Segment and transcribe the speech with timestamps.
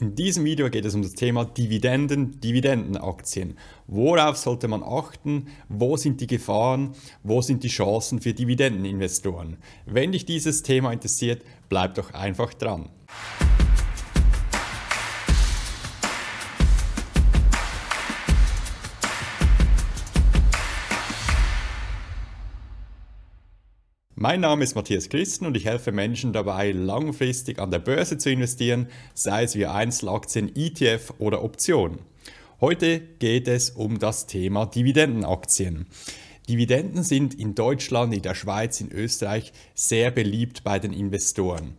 [0.00, 3.58] In diesem Video geht es um das Thema Dividenden, Dividendenaktien.
[3.88, 5.48] Worauf sollte man achten?
[5.68, 6.92] Wo sind die Gefahren?
[7.24, 9.56] Wo sind die Chancen für Dividendeninvestoren?
[9.86, 12.90] Wenn dich dieses Thema interessiert, bleib doch einfach dran.
[24.28, 28.30] Mein Name ist Matthias Christen und ich helfe Menschen dabei, langfristig an der Börse zu
[28.30, 32.00] investieren, sei es via Einzelaktien, ETF oder Optionen.
[32.60, 35.86] Heute geht es um das Thema Dividendenaktien.
[36.46, 41.78] Dividenden sind in Deutschland, in der Schweiz, in Österreich sehr beliebt bei den Investoren.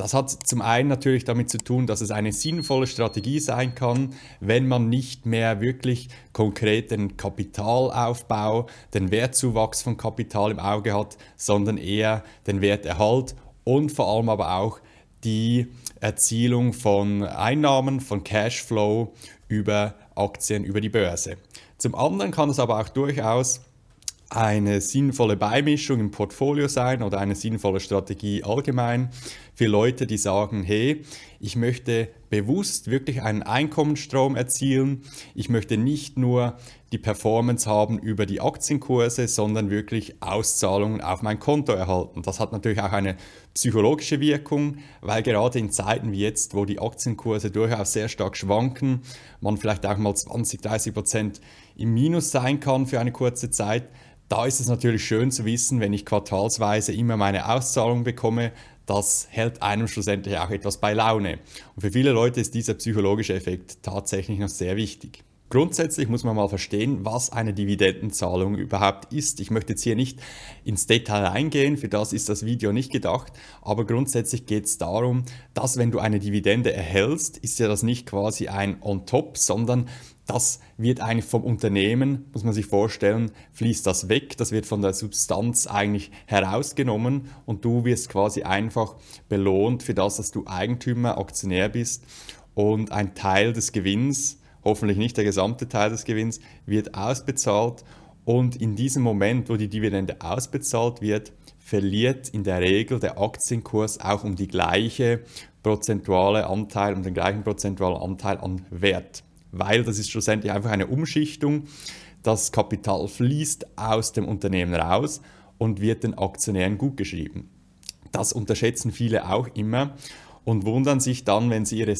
[0.00, 4.14] Das hat zum einen natürlich damit zu tun, dass es eine sinnvolle Strategie sein kann,
[4.40, 11.18] wenn man nicht mehr wirklich konkret den Kapitalaufbau, den Wertzuwachs von Kapital im Auge hat,
[11.36, 14.80] sondern eher den Werterhalt und vor allem aber auch
[15.22, 15.66] die
[16.00, 19.12] Erzielung von Einnahmen, von Cashflow
[19.48, 21.36] über Aktien, über die Börse.
[21.76, 23.60] Zum anderen kann es aber auch durchaus
[24.30, 29.10] eine sinnvolle Beimischung im Portfolio sein oder eine sinnvolle Strategie allgemein
[29.60, 31.02] für Leute, die sagen, hey,
[31.38, 35.02] ich möchte bewusst wirklich einen Einkommensstrom erzielen.
[35.34, 36.56] Ich möchte nicht nur
[36.92, 42.22] die Performance haben über die Aktienkurse, sondern wirklich Auszahlungen auf mein Konto erhalten.
[42.22, 43.16] Das hat natürlich auch eine
[43.52, 49.02] psychologische Wirkung, weil gerade in Zeiten wie jetzt, wo die Aktienkurse durchaus sehr stark schwanken,
[49.42, 51.40] man vielleicht auch mal 20, 30 Prozent
[51.76, 53.90] im Minus sein kann für eine kurze Zeit,
[54.30, 58.52] da ist es natürlich schön zu wissen, wenn ich quartalsweise immer meine Auszahlung bekomme,
[58.86, 61.38] das hält einem schlussendlich auch etwas bei Laune.
[61.74, 65.22] Und für viele Leute ist dieser psychologische Effekt tatsächlich noch sehr wichtig.
[65.50, 69.40] Grundsätzlich muss man mal verstehen, was eine Dividendenzahlung überhaupt ist.
[69.40, 70.20] Ich möchte jetzt hier nicht
[70.64, 75.24] ins Detail reingehen, für das ist das Video nicht gedacht, aber grundsätzlich geht es darum,
[75.52, 79.88] dass wenn du eine Dividende erhältst, ist ja das nicht quasi ein On-Top, sondern
[80.24, 84.82] das wird eigentlich vom Unternehmen, muss man sich vorstellen, fließt das weg, das wird von
[84.82, 88.94] der Substanz eigentlich herausgenommen und du wirst quasi einfach
[89.28, 92.04] belohnt für das, dass du Eigentümer, Aktionär bist
[92.54, 97.84] und ein Teil des Gewinns, hoffentlich nicht der gesamte Teil des Gewinns, wird ausbezahlt
[98.24, 104.00] und in diesem Moment, wo die Dividende ausbezahlt wird, verliert in der Regel der Aktienkurs
[104.00, 105.20] auch um die gleiche
[105.62, 109.22] prozentuale Anteil, um den gleichen prozentualen Anteil an Wert
[109.52, 111.64] weil das ist schlussendlich einfach eine Umschichtung.
[112.22, 115.20] Das Kapital fließt aus dem Unternehmen raus
[115.58, 117.48] und wird den Aktionären gutgeschrieben.
[118.12, 119.94] Das unterschätzen viele auch immer
[120.44, 121.96] und wundern sich dann, wenn sie ihre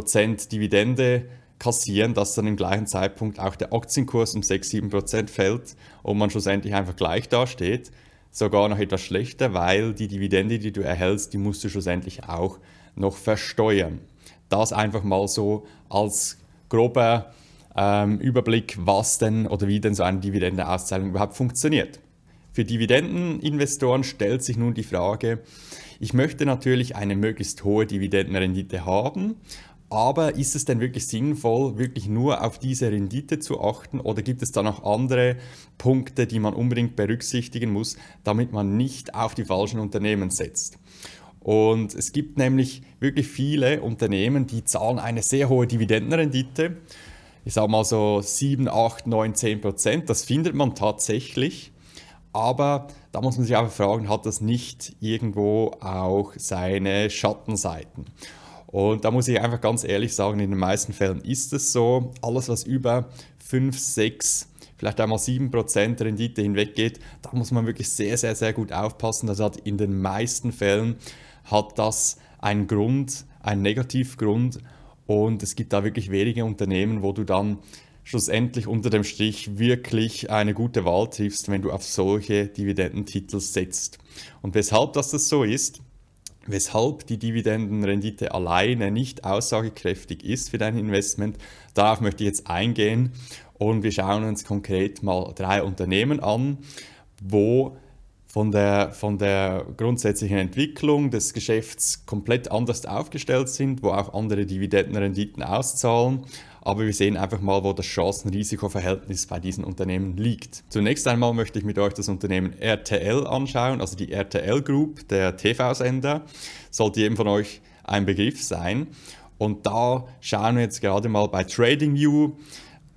[0.00, 1.26] 6-7% Dividende
[1.58, 6.74] kassieren, dass dann im gleichen Zeitpunkt auch der Aktienkurs um 6-7% fällt und man schlussendlich
[6.74, 7.90] einfach gleich dasteht.
[8.30, 12.58] Sogar noch etwas schlechter, weil die Dividende, die du erhältst, die musst du schlussendlich auch
[12.96, 14.00] noch versteuern.
[14.48, 16.38] Das einfach mal so als
[16.68, 17.32] grober
[17.76, 22.00] ähm, Überblick, was denn oder wie denn so eine Dividendenauszahlung überhaupt funktioniert.
[22.52, 25.40] Für Dividendeninvestoren stellt sich nun die Frage,
[25.98, 29.36] ich möchte natürlich eine möglichst hohe Dividendenrendite haben,
[29.94, 34.42] aber ist es denn wirklich sinnvoll, wirklich nur auf diese Rendite zu achten oder gibt
[34.42, 35.36] es da noch andere
[35.78, 40.78] Punkte, die man unbedingt berücksichtigen muss, damit man nicht auf die falschen Unternehmen setzt?
[41.38, 46.78] Und es gibt nämlich wirklich viele Unternehmen, die zahlen eine sehr hohe Dividendenrendite.
[47.44, 50.10] Ich sage mal so 7, 8, 9, 10 Prozent.
[50.10, 51.70] Das findet man tatsächlich.
[52.32, 58.06] Aber da muss man sich einfach fragen, hat das nicht irgendwo auch seine Schattenseiten?
[58.74, 62.12] Und da muss ich einfach ganz ehrlich sagen, in den meisten Fällen ist es so.
[62.22, 63.08] Alles, was über
[63.38, 68.72] 5, 6, vielleicht einmal 7% Rendite hinweggeht, da muss man wirklich sehr, sehr, sehr gut
[68.72, 69.28] aufpassen.
[69.28, 70.96] Das hat in den meisten Fällen
[71.44, 74.58] hat das einen Grund, einen Negativgrund
[75.06, 77.58] und es gibt da wirklich wenige Unternehmen, wo du dann
[78.02, 83.98] schlussendlich unter dem Strich wirklich eine gute Wahl triffst, wenn du auf solche Dividendentitel setzt.
[84.42, 85.80] Und weshalb das, das so ist,
[86.46, 91.38] weshalb die Dividendenrendite alleine nicht aussagekräftig ist für dein Investment,
[91.74, 93.12] darauf möchte ich jetzt eingehen
[93.54, 96.58] und wir schauen uns konkret mal drei Unternehmen an,
[97.22, 97.76] wo
[98.34, 104.44] von der, von der grundsätzlichen Entwicklung des Geschäfts komplett anders aufgestellt sind, wo auch andere
[104.44, 106.26] Dividendenrenditen auszahlen.
[106.64, 110.64] Aber wir sehen einfach mal, wo das Chancen-Risiko-Verhältnis bei diesen Unternehmen liegt.
[110.70, 115.36] Zunächst einmal möchte ich mit euch das Unternehmen RTL anschauen, also die RTL Group, der
[115.36, 116.22] TV-Sender.
[116.70, 118.86] Sollte jedem von euch ein Begriff sein.
[119.36, 122.32] Und da schauen wir jetzt gerade mal bei TradingView,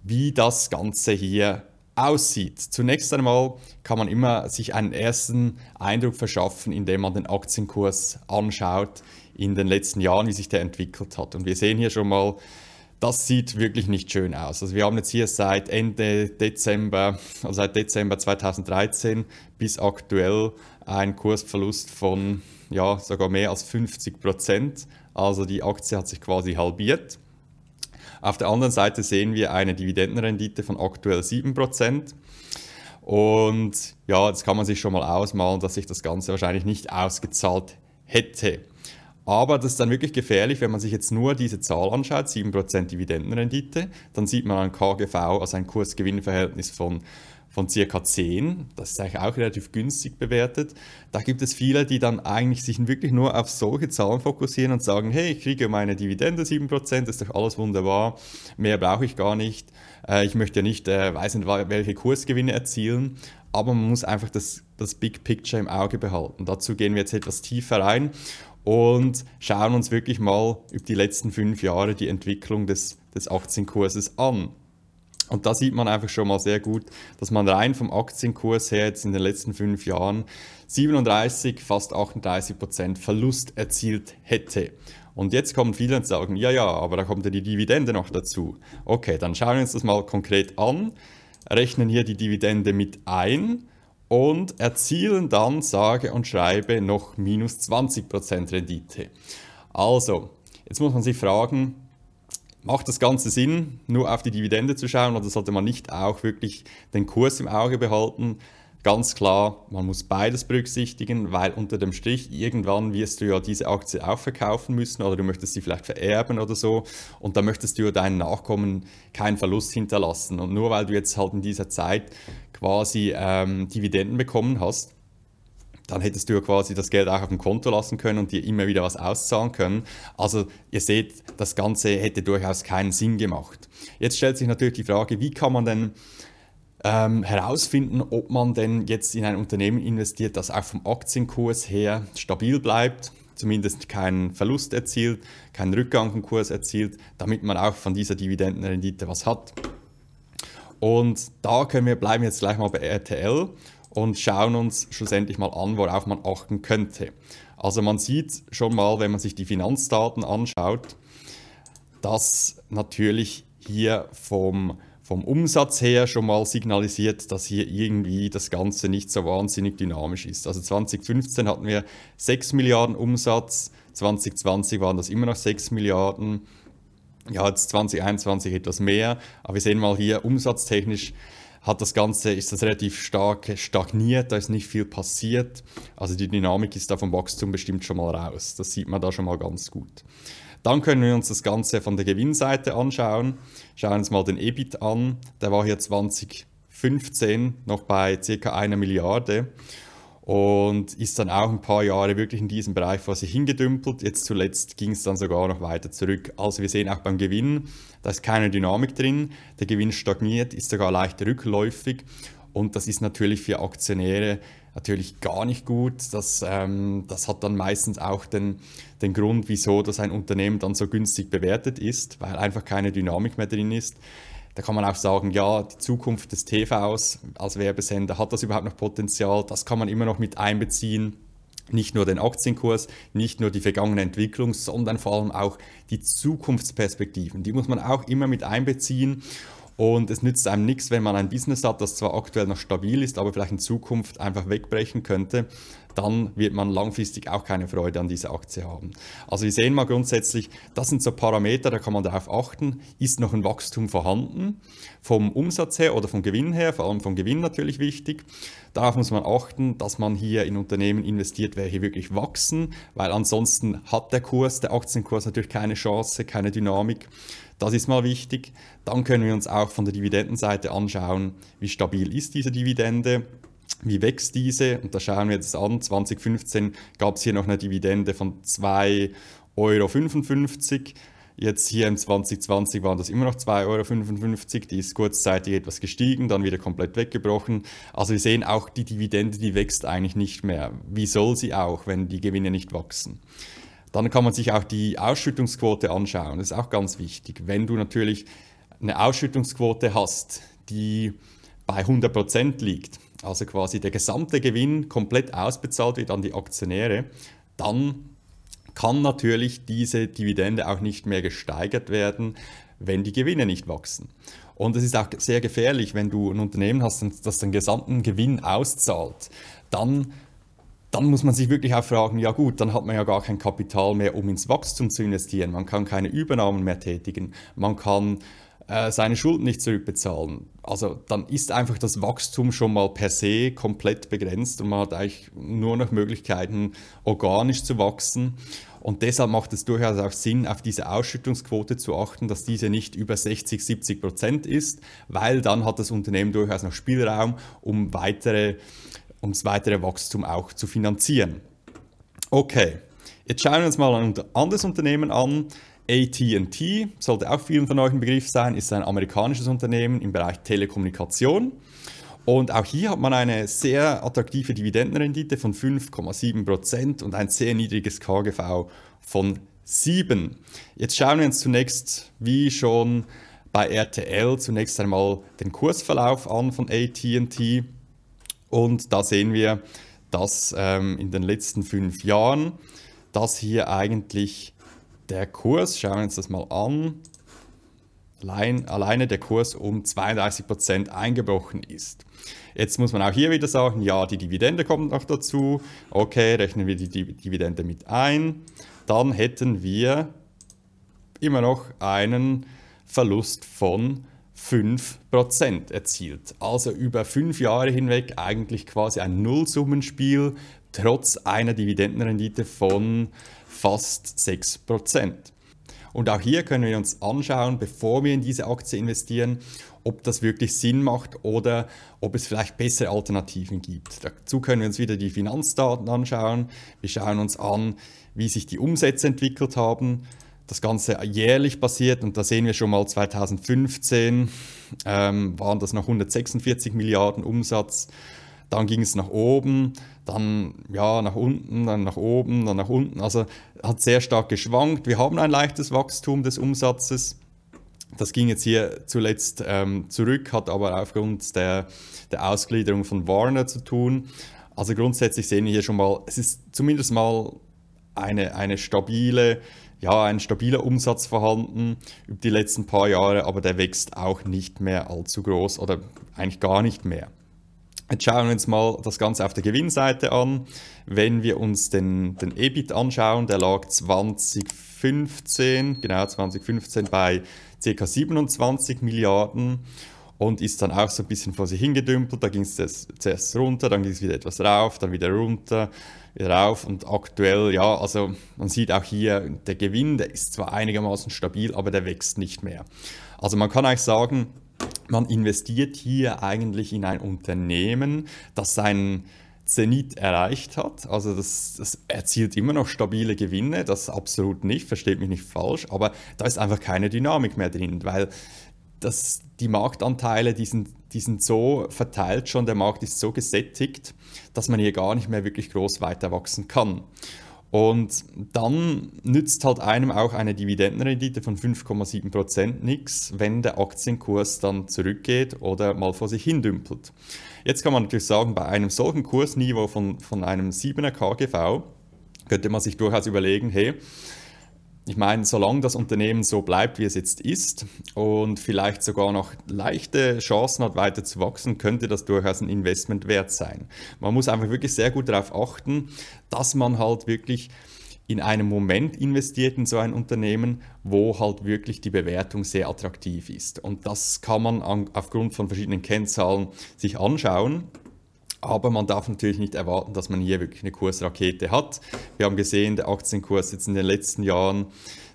[0.02, 1.64] wie das Ganze hier
[1.96, 2.60] aussieht.
[2.60, 9.02] Zunächst einmal kann man immer sich einen ersten Eindruck verschaffen, indem man den Aktienkurs anschaut
[9.34, 11.36] in den letzten Jahren, wie sich der entwickelt hat.
[11.36, 12.36] Und wir sehen hier schon mal,
[13.00, 14.62] das sieht wirklich nicht schön aus.
[14.64, 19.26] Also wir haben jetzt hier seit Ende Dezember, also seit Dezember 2013
[19.58, 20.52] bis aktuell
[20.86, 24.88] einen Kursverlust von ja, sogar mehr als 50 Prozent.
[25.14, 27.20] Also die Aktie hat sich quasi halbiert.
[28.22, 32.16] Auf der anderen Seite sehen wir eine Dividendenrendite von aktuell 7 Prozent.
[33.02, 36.92] Und ja, jetzt kann man sich schon mal ausmalen, dass sich das Ganze wahrscheinlich nicht
[36.92, 38.60] ausgezahlt hätte.
[39.28, 42.84] Aber das ist dann wirklich gefährlich, wenn man sich jetzt nur diese Zahl anschaut, 7%
[42.84, 47.02] Dividendenrendite, dann sieht man ein KGV, also ein Kurs-Gewinn-Verhältnis von,
[47.50, 48.68] von circa 10.
[48.78, 50.76] Das ist eigentlich auch relativ günstig bewertet.
[51.12, 54.82] Da gibt es viele, die dann eigentlich sich wirklich nur auf solche Zahlen fokussieren und
[54.82, 58.18] sagen, hey, ich kriege meine Dividende 7%, das ist doch alles wunderbar,
[58.56, 59.74] mehr brauche ich gar nicht.
[60.08, 63.18] Äh, ich möchte ja nicht, äh, weiß nicht, welche Kursgewinne erzielen
[63.54, 66.46] aber man muss einfach das, das Big Picture im Auge behalten.
[66.46, 68.12] Dazu gehen wir jetzt etwas tiefer rein
[68.68, 74.18] und schauen uns wirklich mal über die letzten fünf Jahre die Entwicklung des, des Aktienkurses
[74.18, 74.50] an.
[75.30, 76.84] Und da sieht man einfach schon mal sehr gut,
[77.18, 80.26] dass man rein vom Aktienkurs her jetzt in den letzten fünf Jahren
[80.68, 84.74] 37, fast 38 Prozent Verlust erzielt hätte.
[85.16, 88.10] Und jetzt kommen viele und sagen, ja, ja, aber da kommt ja die Dividende noch
[88.10, 88.58] dazu.
[88.84, 90.92] Okay, dann schauen wir uns das mal konkret an,
[91.50, 93.64] rechnen hier die Dividende mit ein
[94.08, 99.10] und erzielen dann, sage und schreibe, noch minus 20% Rendite.
[99.74, 100.30] Also,
[100.68, 101.76] jetzt muss man sich fragen,
[102.64, 106.24] macht das Ganze Sinn, nur auf die Dividende zu schauen oder sollte man nicht auch
[106.24, 108.38] wirklich den Kurs im Auge behalten?
[108.84, 113.68] Ganz klar, man muss beides berücksichtigen, weil unter dem Strich irgendwann wirst du ja diese
[113.68, 116.84] Aktie auch verkaufen müssen oder du möchtest sie vielleicht vererben oder so
[117.20, 120.40] und da möchtest du ja deinen Nachkommen keinen Verlust hinterlassen.
[120.40, 122.12] Und nur weil du jetzt halt in dieser Zeit
[122.54, 124.94] quasi ähm, Dividenden bekommen hast,
[125.88, 128.44] dann hättest du ja quasi das Geld auch auf dem Konto lassen können und dir
[128.44, 129.84] immer wieder was auszahlen können.
[130.18, 133.70] Also ihr seht, das Ganze hätte durchaus keinen Sinn gemacht.
[133.98, 135.92] Jetzt stellt sich natürlich die Frage, wie kann man denn
[136.84, 142.06] ähm, herausfinden, ob man denn jetzt in ein Unternehmen investiert, das auch vom Aktienkurs her
[142.16, 147.94] stabil bleibt, zumindest keinen Verlust erzielt, keinen Rückgang im Kurs erzielt, damit man auch von
[147.94, 149.54] dieser Dividendenrendite was hat.
[150.80, 153.50] Und da können wir bleiben jetzt gleich mal bei RTL
[153.90, 157.14] und schauen uns schlussendlich mal an, worauf man achten könnte.
[157.58, 160.96] Also man sieht schon mal, wenn man sich die Finanzdaten anschaut,
[162.02, 168.90] dass natürlich hier vom, vom Umsatz her schon mal signalisiert, dass hier irgendwie das Ganze
[168.90, 170.48] nicht so wahnsinnig dynamisch ist.
[170.48, 171.86] Also 2015 hatten wir
[172.18, 176.42] 6 Milliarden Umsatz, 2020 waren das immer noch 6 Milliarden
[177.32, 181.14] ja, jetzt 2021 etwas mehr, aber wir sehen mal hier, umsatztechnisch
[181.62, 185.64] hat das Ganze, ist das relativ stark stagniert, da ist nicht viel passiert.
[185.96, 188.56] Also die Dynamik ist da vom Wachstum bestimmt schon mal raus.
[188.56, 190.04] Das sieht man da schon mal ganz gut.
[190.64, 193.38] Dann können wir uns das Ganze von der Gewinnseite anschauen.
[193.76, 195.18] Schauen uns mal den EBIT an.
[195.42, 198.56] Der war hier 2015 noch bei ca.
[198.56, 199.54] einer Milliarde
[200.28, 204.02] und ist dann auch ein paar Jahre wirklich in diesem Bereich vor sich hingedümpelt.
[204.02, 206.34] Jetzt zuletzt ging es dann sogar noch weiter zurück.
[206.36, 207.70] Also wir sehen auch beim Gewinn,
[208.02, 209.32] da ist keine Dynamik drin.
[209.58, 212.04] Der Gewinn stagniert, ist sogar leicht rückläufig
[212.52, 214.40] und das ist natürlich für Aktionäre
[214.78, 215.96] natürlich gar nicht gut.
[216.12, 218.60] Das, ähm, das hat dann meistens auch den,
[219.02, 223.40] den Grund, wieso das ein Unternehmen dann so günstig bewertet ist, weil einfach keine Dynamik
[223.40, 223.98] mehr drin ist.
[224.54, 228.66] Da kann man auch sagen, ja, die Zukunft des TVs als Werbesender, hat das überhaupt
[228.66, 229.44] noch Potenzial?
[229.48, 231.18] Das kann man immer noch mit einbeziehen.
[231.72, 235.58] Nicht nur den Aktienkurs, nicht nur die vergangene Entwicklung, sondern vor allem auch
[235.90, 237.42] die Zukunftsperspektiven.
[237.42, 239.24] Die muss man auch immer mit einbeziehen.
[239.78, 243.04] Und es nützt einem nichts, wenn man ein Business hat, das zwar aktuell noch stabil
[243.04, 245.46] ist, aber vielleicht in Zukunft einfach wegbrechen könnte.
[245.94, 248.92] Dann wird man langfristig auch keine Freude an dieser Aktie haben.
[249.28, 253.20] Also wir sehen mal grundsätzlich, das sind so Parameter, da kann man darauf achten, ist
[253.20, 254.62] noch ein Wachstum vorhanden,
[255.02, 258.26] vom Umsatz her oder vom Gewinn her, vor allem vom Gewinn natürlich wichtig.
[258.74, 263.82] Darauf muss man achten, dass man hier in Unternehmen investiert, welche wirklich wachsen, weil ansonsten
[263.86, 267.10] hat der Kurs, der Aktienkurs natürlich keine Chance, keine Dynamik.
[267.60, 268.54] Das ist mal wichtig.
[268.86, 273.26] Dann können wir uns auch von der Dividendenseite anschauen, wie stabil ist diese Dividende.
[273.84, 274.80] Wie wächst diese?
[274.80, 275.82] Und da schauen wir jetzt an.
[275.82, 279.12] 2015 gab es hier noch eine Dividende von 2,55
[279.56, 279.90] Euro.
[281.40, 284.66] Jetzt hier im 2020 waren das immer noch 2,55 Euro.
[284.72, 287.62] Die ist kurzzeitig etwas gestiegen, dann wieder komplett weggebrochen.
[287.94, 290.72] Also wir sehen auch, die Dividende, die wächst eigentlich nicht mehr.
[290.90, 293.20] Wie soll sie auch, wenn die Gewinne nicht wachsen?
[293.92, 296.40] Dann kann man sich auch die Ausschüttungsquote anschauen.
[296.40, 297.44] Das ist auch ganz wichtig.
[297.46, 298.26] Wenn du natürlich
[298.82, 301.14] eine Ausschüttungsquote hast, die
[301.66, 307.06] bei 100% liegt, also quasi der gesamte Gewinn komplett ausbezahlt wird an die Aktionäre,
[307.56, 308.10] dann
[308.76, 312.36] kann natürlich diese Dividende auch nicht mehr gesteigert werden,
[312.80, 314.10] wenn die Gewinne nicht wachsen.
[314.54, 318.44] Und es ist auch sehr gefährlich, wenn du ein Unternehmen hast, das den gesamten Gewinn
[318.44, 319.30] auszahlt.
[319.72, 320.14] Dann,
[320.92, 323.38] dann muss man sich wirklich auch fragen, ja gut, dann hat man ja gar kein
[323.38, 325.52] Kapital mehr, um ins Wachstum zu investieren.
[325.52, 327.34] Man kann keine Übernahmen mehr tätigen.
[327.56, 328.20] Man kann
[328.68, 330.48] äh, seine Schulden nicht zurückbezahlen.
[330.64, 334.94] Also dann ist einfach das Wachstum schon mal per se komplett begrenzt und man hat
[334.94, 338.34] eigentlich nur noch Möglichkeiten, organisch zu wachsen.
[338.82, 342.96] Und deshalb macht es durchaus auch Sinn, auf diese Ausschüttungsquote zu achten, dass diese nicht
[342.96, 348.56] über 60, 70 Prozent ist, weil dann hat das Unternehmen durchaus noch Spielraum, um weitere,
[349.22, 351.42] um das weitere Wachstum auch zu finanzieren.
[352.30, 352.80] Okay,
[353.26, 355.48] jetzt schauen wir uns mal ein anderes Unternehmen an.
[355.90, 360.40] ATT sollte auch vielen von euch ein Begriff sein, ist ein amerikanisches Unternehmen im Bereich
[360.40, 361.54] Telekommunikation.
[362.26, 368.02] Und auch hier hat man eine sehr attraktive Dividendenrendite von 5,7% und ein sehr niedriges
[368.02, 368.68] KGV
[369.00, 370.36] von 7.
[370.76, 373.06] Jetzt schauen wir uns zunächst, wie schon
[373.54, 377.64] bei RTL, zunächst einmal den Kursverlauf an von ATT.
[378.50, 379.62] Und da sehen wir,
[380.12, 382.54] dass ähm, in den letzten fünf Jahren,
[383.12, 384.54] dass hier eigentlich
[385.10, 387.02] der Kurs, schauen wir uns das mal an,
[388.22, 392.06] allein, alleine der Kurs um 32% eingebrochen ist.
[392.56, 395.62] Jetzt muss man auch hier wieder sagen, ja, die Dividende kommt noch dazu.
[395.90, 398.44] Okay, rechnen wir die Dividende mit ein.
[398.86, 400.14] Dann hätten wir
[401.20, 402.46] immer noch einen
[402.86, 404.06] Verlust von
[404.38, 406.36] 5% erzielt.
[406.40, 410.36] Also über fünf Jahre hinweg eigentlich quasi ein Nullsummenspiel,
[410.72, 413.10] trotz einer Dividendenrendite von
[413.48, 415.14] fast 6%.
[415.94, 419.40] Und auch hier können wir uns anschauen, bevor wir in diese Aktie investieren,
[419.84, 421.68] ob das wirklich Sinn macht oder
[422.02, 424.04] ob es vielleicht bessere Alternativen gibt.
[424.04, 426.50] Dazu können wir uns wieder die Finanzdaten anschauen.
[426.82, 427.76] Wir schauen uns an,
[428.14, 430.04] wie sich die Umsätze entwickelt haben.
[430.48, 434.30] Das Ganze jährlich passiert und da sehen wir schon mal 2015
[434.86, 437.88] ähm, waren das noch 146 Milliarden Umsatz.
[438.50, 439.74] Dann ging es nach oben,
[440.06, 443.02] dann ja, nach unten, dann nach oben, dann nach unten.
[443.02, 443.26] Also
[443.62, 444.88] hat sehr stark geschwankt.
[444.88, 447.20] Wir haben ein leichtes Wachstum des Umsatzes.
[447.98, 451.68] Das ging jetzt hier zuletzt ähm, zurück, hat aber aufgrund der,
[452.12, 454.08] der Ausgliederung von Warner zu tun.
[454.56, 457.34] Also grundsätzlich sehen wir hier schon mal, es ist zumindest mal
[457.96, 459.42] eine, eine stabile,
[459.80, 464.60] ja, ein stabiler Umsatz vorhanden über die letzten paar Jahre, aber der wächst auch nicht
[464.60, 465.80] mehr allzu groß oder
[466.16, 467.10] eigentlich gar nicht mehr.
[467.90, 470.46] Jetzt schauen wir uns mal das Ganze auf der Gewinnseite an.
[470.86, 477.24] Wenn wir uns den, den EBIT anschauen, der lag 2015, genau 2015 bei
[477.64, 477.88] ca.
[477.88, 479.60] 27 Milliarden
[480.18, 482.24] und ist dann auch so ein bisschen vor sich hingedümpelt.
[482.24, 485.70] Da ging es zuerst runter, dann ging es wieder etwas rauf, dann wieder runter,
[486.16, 490.54] wieder rauf und aktuell, ja, also man sieht auch hier, der Gewinn, der ist zwar
[490.54, 492.66] einigermaßen stabil, aber der wächst nicht mehr.
[493.18, 494.28] Also man kann eigentlich sagen,
[494.88, 499.06] man investiert hier eigentlich in ein Unternehmen, das seinen
[499.46, 500.90] Zenit erreicht hat.
[500.90, 505.68] Also das, das, erzielt immer noch stabile Gewinne, das absolut nicht, versteht mich nicht falsch,
[505.70, 508.10] aber da ist einfach keine Dynamik mehr drin, weil
[508.80, 513.94] das, die Marktanteile, die sind, die sind so verteilt schon, der Markt ist so gesättigt,
[514.34, 516.82] dass man hier gar nicht mehr wirklich groß weiter wachsen kann.
[517.50, 524.68] Und dann nützt halt einem auch eine Dividendenrendite von 5,7% nichts, wenn der Aktienkurs dann
[524.68, 526.92] zurückgeht oder mal vor sich hin dümpelt.
[527.46, 531.64] Jetzt kann man natürlich sagen, bei einem solchen Kursniveau von, von einem 7er KGV
[532.28, 533.76] könnte man sich durchaus überlegen, hey,
[534.88, 539.34] ich meine, solange das Unternehmen so bleibt, wie es jetzt ist und vielleicht sogar noch
[539.46, 543.68] leichte Chancen hat, weiter zu wachsen, könnte das durchaus ein Investment wert sein.
[544.00, 545.90] Man muss einfach wirklich sehr gut darauf achten,
[546.30, 547.50] dass man halt wirklich
[548.08, 553.30] in einem Moment investiert in so ein Unternehmen, wo halt wirklich die Bewertung sehr attraktiv
[553.30, 553.60] ist.
[553.60, 554.62] Und das kann man
[554.94, 557.66] aufgrund von verschiedenen Kennzahlen sich anschauen.
[558.42, 561.82] Aber man darf natürlich nicht erwarten, dass man hier wirklich eine Kursrakete hat.
[562.18, 564.68] Wir haben gesehen, der Aktienkurs jetzt in den letzten Jahren,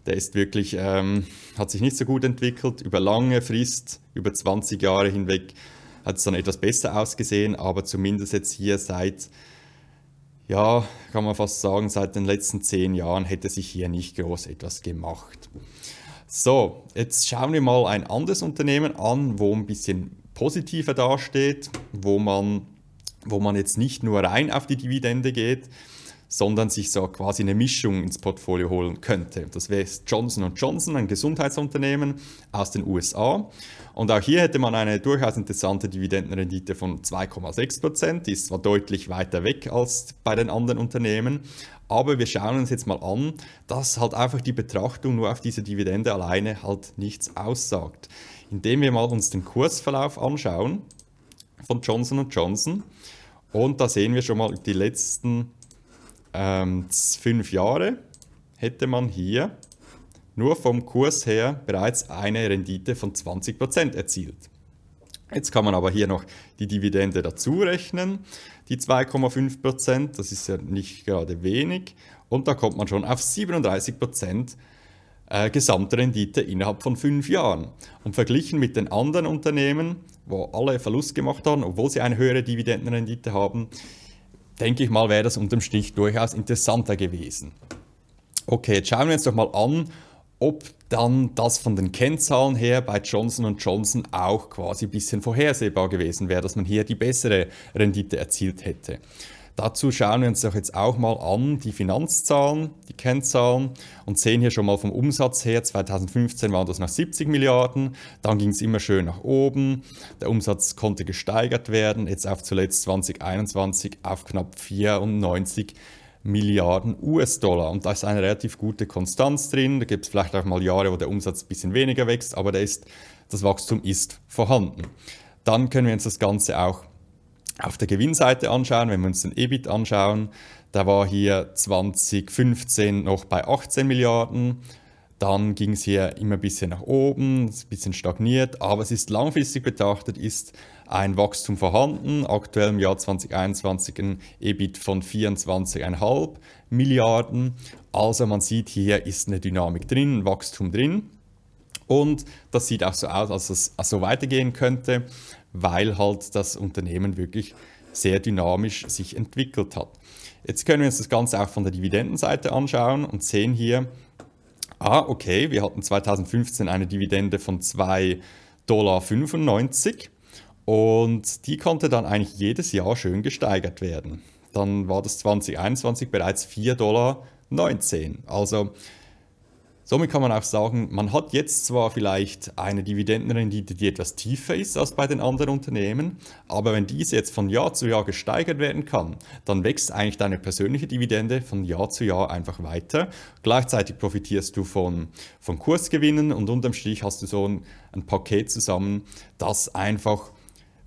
[0.07, 1.27] der ist wirklich, ähm,
[1.57, 2.81] hat sich nicht so gut entwickelt.
[2.81, 5.55] Über lange Frist, über 20 Jahre hinweg
[6.05, 9.31] hat es dann etwas besser ausgesehen, aber zumindest jetzt hier seit,
[10.49, 14.47] ja, kann man fast sagen, seit den letzten 10 Jahren hätte sich hier nicht groß
[14.47, 15.49] etwas gemacht.
[16.27, 22.19] So, jetzt schauen wir mal ein anderes Unternehmen an, wo ein bisschen positiver dasteht, wo
[22.19, 22.67] man
[23.25, 25.69] wo man jetzt nicht nur rein auf die Dividende geht,
[26.33, 29.47] sondern sich so quasi eine Mischung ins Portfolio holen könnte.
[29.53, 32.15] Das wäre Johnson Johnson, ein Gesundheitsunternehmen
[32.53, 33.51] aus den USA.
[33.93, 39.11] Und auch hier hätte man eine durchaus interessante Dividendenrendite von 2,6 Die ist zwar deutlich
[39.11, 41.41] weiter weg als bei den anderen Unternehmen,
[41.89, 43.35] aber wir schauen uns jetzt mal an,
[43.67, 48.09] dass halt einfach die Betrachtung nur auf diese Dividende alleine halt nichts aussagt.
[48.51, 50.81] Indem wir mal uns den Kursverlauf anschauen
[51.67, 52.83] von Johnson Johnson
[53.53, 55.51] und da sehen wir schon mal die letzten
[56.33, 57.99] ähm, fünf Jahre
[58.57, 59.57] hätte man hier
[60.35, 64.51] nur vom Kurs her bereits eine Rendite von 20% erzielt.
[65.35, 66.25] Jetzt kann man aber hier noch
[66.59, 68.21] die Dividende dazu rechnen,
[68.69, 71.95] die 2,5%, das ist ja nicht gerade wenig,
[72.29, 74.57] und da kommt man schon auf 37%
[75.33, 77.69] äh, Gesamtrendite innerhalb von fünf Jahren.
[78.05, 79.97] Und verglichen mit den anderen Unternehmen,
[80.27, 83.69] wo alle Verlust gemacht haben, obwohl sie eine höhere Dividendenrendite haben,
[84.61, 87.53] denke ich mal, wäre das unterm Strich durchaus interessanter gewesen.
[88.47, 89.89] Okay, jetzt schauen wir uns doch mal an,
[90.39, 95.89] ob dann das von den Kennzahlen her bei Johnson Johnson auch quasi ein bisschen vorhersehbar
[95.89, 98.99] gewesen wäre, dass man hier die bessere Rendite erzielt hätte.
[99.57, 103.71] Dazu schauen wir uns doch jetzt auch mal an die Finanzzahlen, die Kennzahlen
[104.07, 108.39] und sehen hier schon mal vom Umsatz her, 2015 waren das noch 70 Milliarden, dann
[108.39, 109.83] ging es immer schön nach oben,
[110.23, 115.75] der Umsatz konnte gesteigert werden, jetzt auf zuletzt 2021 auf knapp 94
[116.23, 117.71] Milliarden US-Dollar.
[117.71, 119.81] Und da ist eine relativ gute Konstanz drin.
[119.81, 122.59] Da gibt es vielleicht auch mal Jahre, wo der Umsatz ein bisschen weniger wächst, aber
[122.59, 122.87] ist,
[123.29, 124.83] das Wachstum ist vorhanden.
[125.45, 126.85] Dann können wir uns das Ganze auch
[127.59, 130.31] auf der Gewinnseite anschauen, wenn wir uns den EBIT anschauen,
[130.73, 134.63] da war hier 2015 noch bei 18 Milliarden.
[135.19, 139.11] Dann ging es hier immer ein bisschen nach oben, ein bisschen stagniert, aber es ist
[139.11, 140.53] langfristig betrachtet, ist
[140.89, 142.27] ein Wachstum vorhanden.
[142.27, 146.37] Aktuell im Jahr 2021 ein EBIT von 24,5
[146.71, 147.55] Milliarden.
[147.93, 151.11] Also man sieht, hier ist eine Dynamik drin, ein Wachstum drin.
[151.87, 155.05] Und das sieht auch so aus, als es so weitergehen könnte
[155.53, 157.55] weil halt das Unternehmen wirklich
[157.93, 159.89] sehr dynamisch sich entwickelt hat.
[160.47, 163.87] Jetzt können wir uns das Ganze auch von der Dividendenseite anschauen und sehen hier,
[164.79, 168.19] ah, okay, wir hatten 2015 eine Dividende von 2,95
[168.67, 169.03] Dollar
[170.65, 174.23] und die konnte dann eigentlich jedes Jahr schön gesteigert werden.
[174.53, 177.27] Dann war das 2021 bereits 4,19 Dollar.
[178.27, 178.73] Also
[179.85, 184.55] Somit kann man auch sagen, man hat jetzt zwar vielleicht eine Dividendenrendite, die etwas tiefer
[184.55, 188.59] ist als bei den anderen Unternehmen, aber wenn diese jetzt von Jahr zu Jahr gesteigert
[188.59, 193.09] werden kann, dann wächst eigentlich deine persönliche Dividende von Jahr zu Jahr einfach weiter.
[193.43, 195.09] Gleichzeitig profitierst du von,
[195.41, 199.03] von Kursgewinnen und unterm Strich hast du so ein, ein Paket zusammen,
[199.39, 200.31] das einfach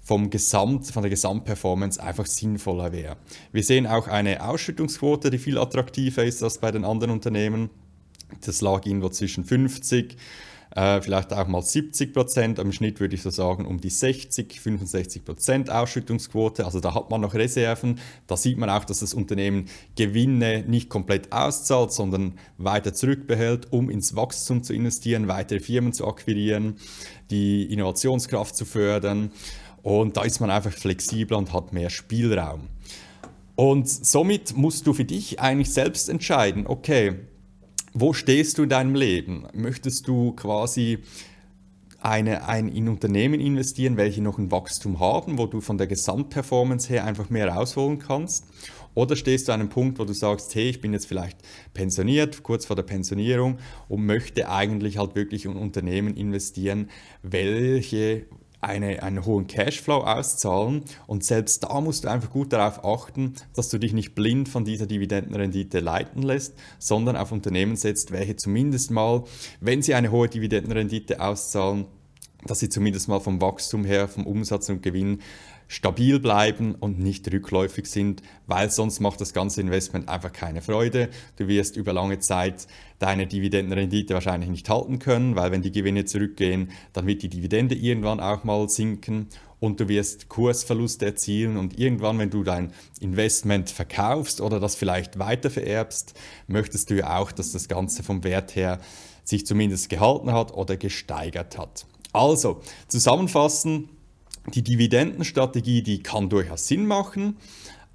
[0.05, 3.17] vom Gesamt, von der Gesamtperformance einfach sinnvoller wäre.
[3.51, 7.71] Wir sehen auch eine Ausschüttungsquote, die viel attraktiver ist als bei den anderen Unternehmen.
[8.45, 10.17] Das lag irgendwo zwischen 50,
[10.75, 12.59] äh, vielleicht auch mal 70 Prozent.
[12.59, 16.65] Im Schnitt würde ich so sagen um die 60, 65 Prozent Ausschüttungsquote.
[16.65, 17.99] Also da hat man noch Reserven.
[18.27, 23.89] Da sieht man auch, dass das Unternehmen Gewinne nicht komplett auszahlt, sondern weiter zurückbehält, um
[23.89, 26.75] ins Wachstum zu investieren, weitere Firmen zu akquirieren,
[27.31, 29.31] die Innovationskraft zu fördern.
[29.81, 32.67] Und da ist man einfach flexibler und hat mehr Spielraum.
[33.55, 37.15] Und somit musst du für dich eigentlich selbst entscheiden, okay,
[37.97, 39.47] wo stehst du in deinem Leben?
[39.53, 40.99] Möchtest du quasi
[42.01, 46.89] eine, ein, in Unternehmen investieren, welche noch ein Wachstum haben, wo du von der Gesamtperformance
[46.89, 48.45] her einfach mehr rausholen kannst?
[48.95, 51.37] Oder stehst du an einem Punkt, wo du sagst, hey, ich bin jetzt vielleicht
[51.73, 56.89] pensioniert, kurz vor der Pensionierung und möchte eigentlich halt wirklich in Unternehmen investieren,
[57.23, 58.25] welche
[58.65, 60.83] eine, einen hohen Cashflow auszahlen.
[61.07, 64.65] Und selbst da musst du einfach gut darauf achten, dass du dich nicht blind von
[64.65, 69.23] dieser Dividendenrendite leiten lässt, sondern auf Unternehmen setzt, welche zumindest mal,
[69.61, 71.85] wenn sie eine hohe Dividendenrendite auszahlen,
[72.45, 75.21] dass sie zumindest mal vom Wachstum her, vom Umsatz und Gewinn
[75.67, 81.09] stabil bleiben und nicht rückläufig sind, weil sonst macht das ganze Investment einfach keine Freude.
[81.37, 82.67] Du wirst über lange Zeit
[82.99, 87.75] deine Dividendenrendite wahrscheinlich nicht halten können, weil wenn die Gewinne zurückgehen, dann wird die Dividende
[87.75, 89.27] irgendwann auch mal sinken
[89.59, 95.17] und du wirst Kursverluste erzielen und irgendwann, wenn du dein Investment verkaufst oder das vielleicht
[95.19, 96.13] weiter vererbst,
[96.47, 98.79] möchtest du ja auch, dass das Ganze vom Wert her
[99.23, 101.85] sich zumindest gehalten hat oder gesteigert hat.
[102.13, 103.89] Also, zusammenfassen,
[104.53, 107.37] die Dividendenstrategie, die kann durchaus Sinn machen,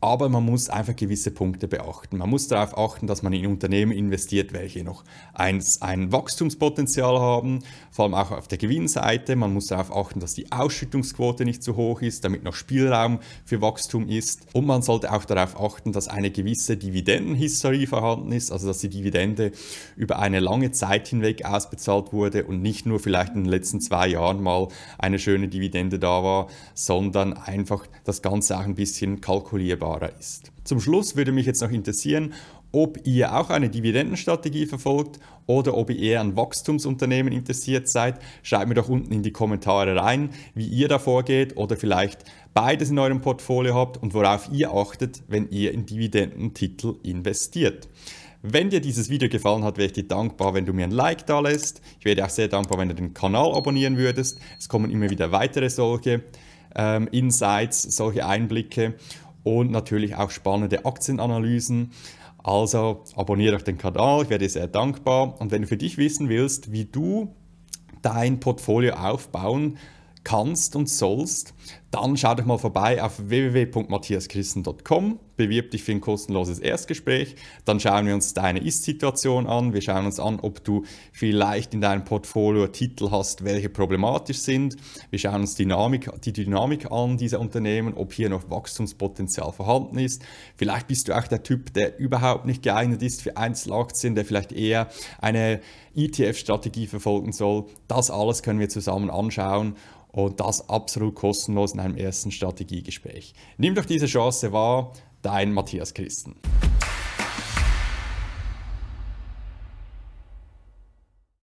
[0.00, 2.18] aber man muss einfach gewisse Punkte beachten.
[2.18, 7.62] Man muss darauf achten, dass man in Unternehmen investiert, welche noch ein, ein Wachstumspotenzial haben,
[7.90, 9.36] vor allem auch auf der Gewinnseite.
[9.36, 13.60] Man muss darauf achten, dass die Ausschüttungsquote nicht zu hoch ist, damit noch Spielraum für
[13.60, 14.46] Wachstum ist.
[14.54, 18.88] Und man sollte auch darauf achten, dass eine gewisse Dividendenhistorie vorhanden ist, also dass die
[18.88, 19.52] Dividende
[19.96, 24.08] über eine lange Zeit hinweg ausbezahlt wurde und nicht nur vielleicht in den letzten zwei
[24.08, 29.20] Jahren mal eine schöne Dividende da war, sondern einfach das Ganze auch ein bisschen
[29.90, 30.52] kalkulierbarer ist.
[30.64, 32.34] Zum Schluss würde mich jetzt noch interessieren,
[32.72, 38.20] ob ihr auch eine Dividendenstrategie verfolgt oder ob ihr eher an Wachstumsunternehmen interessiert seid.
[38.44, 42.24] Schreibt mir doch unten in die Kommentare rein, wie ihr da vorgeht oder vielleicht
[42.54, 47.88] beides in eurem Portfolio habt und worauf ihr achtet, wenn ihr in Dividendentitel investiert.
[48.42, 51.26] Wenn dir dieses Video gefallen hat, wäre ich dir dankbar, wenn du mir ein Like
[51.26, 51.82] da lässt.
[51.98, 54.38] Ich wäre auch sehr dankbar, wenn du den Kanal abonnieren würdest.
[54.58, 56.22] Es kommen immer wieder weitere solche
[56.74, 58.94] ähm, Insights, solche Einblicke
[59.42, 61.92] und natürlich auch spannende Aktienanalysen.
[62.38, 65.40] Also abonniere doch den Kanal, ich werde dir sehr dankbar.
[65.40, 67.34] Und wenn du für dich wissen willst, wie du
[68.02, 69.76] dein Portfolio aufbauen
[70.24, 71.54] kannst und sollst,
[71.90, 78.06] dann schau doch mal vorbei auf www.matthiaschristen.com, bewirb dich für ein kostenloses Erstgespräch, dann schauen
[78.06, 82.68] wir uns deine Ist-Situation an, wir schauen uns an, ob du vielleicht in deinem Portfolio
[82.68, 84.76] Titel hast, welche problematisch sind,
[85.10, 90.22] wir schauen uns Dynamik, die Dynamik an dieser Unternehmen, ob hier noch Wachstumspotenzial vorhanden ist,
[90.56, 94.52] vielleicht bist du auch der Typ, der überhaupt nicht geeignet ist für Einzelaktien, der vielleicht
[94.52, 95.60] eher eine
[95.96, 99.74] ETF-Strategie verfolgen soll, das alles können wir zusammen anschauen
[100.12, 103.34] und das absolut kostenlos in einem ersten Strategiegespräch.
[103.58, 104.92] Nimm doch diese Chance wahr,
[105.22, 106.36] dein Matthias Christen.